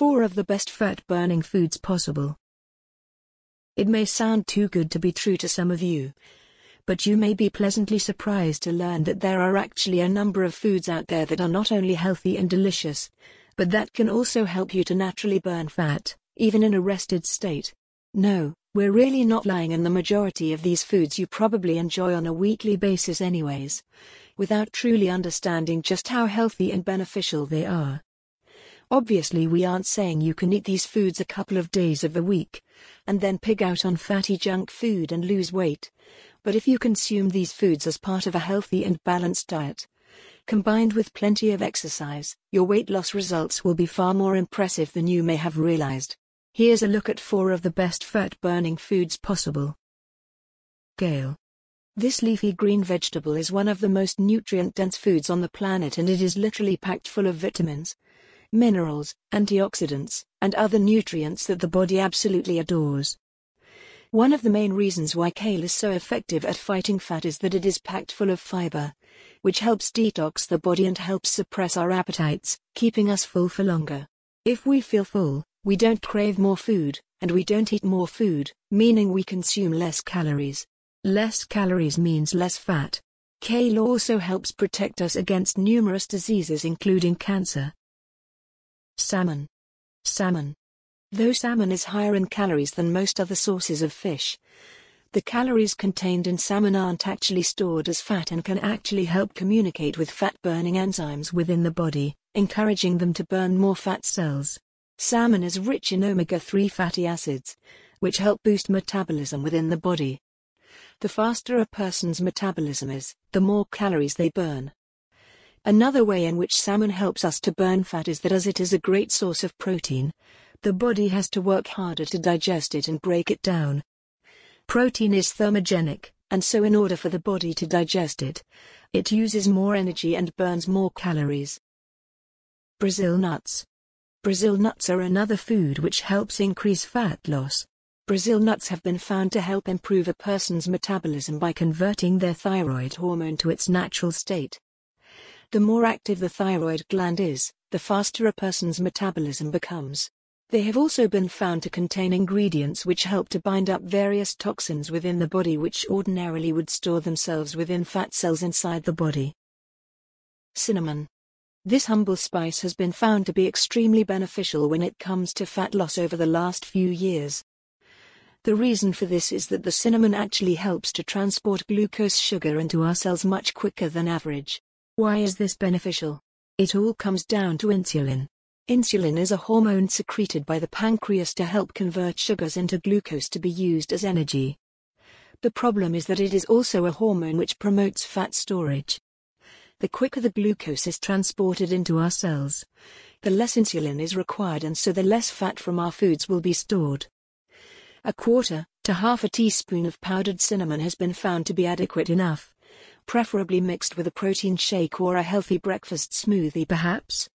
[0.00, 2.38] 4 of the best fat burning foods possible.
[3.76, 6.14] It may sound too good to be true to some of you,
[6.86, 10.54] but you may be pleasantly surprised to learn that there are actually a number of
[10.54, 13.10] foods out there that are not only healthy and delicious,
[13.56, 17.74] but that can also help you to naturally burn fat, even in a rested state.
[18.14, 22.26] No, we're really not lying and the majority of these foods you probably enjoy on
[22.26, 23.82] a weekly basis anyways,
[24.38, 28.00] without truly understanding just how healthy and beneficial they are.
[28.92, 32.24] Obviously we aren't saying you can eat these foods a couple of days of the
[32.24, 32.60] week,
[33.06, 35.92] and then pig out on fatty junk food and lose weight.
[36.42, 39.86] But if you consume these foods as part of a healthy and balanced diet,
[40.48, 45.06] combined with plenty of exercise, your weight loss results will be far more impressive than
[45.06, 46.16] you may have realized.
[46.52, 49.76] Here's a look at four of the best fat-burning foods possible.
[50.98, 51.36] Kale.
[51.96, 56.10] This leafy green vegetable is one of the most nutrient-dense foods on the planet and
[56.10, 57.94] it is literally packed full of vitamins,
[58.52, 63.16] minerals, antioxidants, and other nutrients that the body absolutely adores.
[64.10, 67.54] One of the main reasons why kale is so effective at fighting fat is that
[67.54, 68.92] it is packed full of fiber,
[69.42, 74.08] which helps detox the body and helps suppress our appetites, keeping us full for longer.
[74.44, 78.50] If we feel full, we don't crave more food, and we don't eat more food,
[78.70, 80.66] meaning we consume less calories.
[81.04, 83.00] Less calories means less fat.
[83.40, 87.72] Kale also helps protect us against numerous diseases including cancer.
[89.00, 89.48] Salmon.
[90.04, 90.54] Salmon.
[91.10, 94.38] Though salmon is higher in calories than most other sources of fish,
[95.12, 99.96] the calories contained in salmon aren't actually stored as fat and can actually help communicate
[99.98, 104.60] with fat-burning enzymes within the body, encouraging them to burn more fat cells.
[104.98, 107.56] Salmon is rich in omega-3 fatty acids,
[108.00, 110.20] which help boost metabolism within the body.
[111.00, 114.72] The faster a person's metabolism is, the more calories they burn.
[115.64, 118.72] Another way in which salmon helps us to burn fat is that as it is
[118.72, 120.10] a great source of protein,
[120.62, 123.82] the body has to work harder to digest it and break it down.
[124.66, 128.42] Protein is thermogenic, and so in order for the body to digest it,
[128.94, 131.60] it uses more energy and burns more calories.
[132.78, 133.66] Brazil nuts.
[134.22, 137.66] Brazil nuts are another food which helps increase fat loss.
[138.06, 142.94] Brazil nuts have been found to help improve a person's metabolism by converting their thyroid
[142.94, 144.58] hormone to its natural state.
[145.52, 150.08] The more active the thyroid gland is, the faster a person's metabolism becomes.
[150.50, 154.92] They have also been found to contain ingredients which help to bind up various toxins
[154.92, 159.34] within the body which ordinarily would store themselves within fat cells inside the body.
[160.54, 161.08] Cinnamon.
[161.64, 165.74] This humble spice has been found to be extremely beneficial when it comes to fat
[165.74, 167.42] loss over the last few years.
[168.44, 172.84] The reason for this is that the cinnamon actually helps to transport glucose sugar into
[172.84, 174.62] our cells much quicker than average.
[175.00, 176.20] Why is this beneficial?
[176.58, 178.26] It all comes down to insulin.
[178.68, 183.38] Insulin is a hormone secreted by the pancreas to help convert sugars into glucose to
[183.38, 184.58] be used as energy.
[185.40, 189.00] The problem is that it is also a hormone which promotes fat storage.
[189.78, 192.66] The quicker the glucose is transported into our cells,
[193.22, 196.52] the less insulin is required and so the less fat from our foods will be
[196.52, 197.06] stored.
[198.04, 202.10] A quarter to half a teaspoon of powdered cinnamon has been found to be adequate
[202.10, 202.52] enough,
[203.10, 207.28] preferably mixed with a protein shake or a healthy breakfast smoothie perhaps.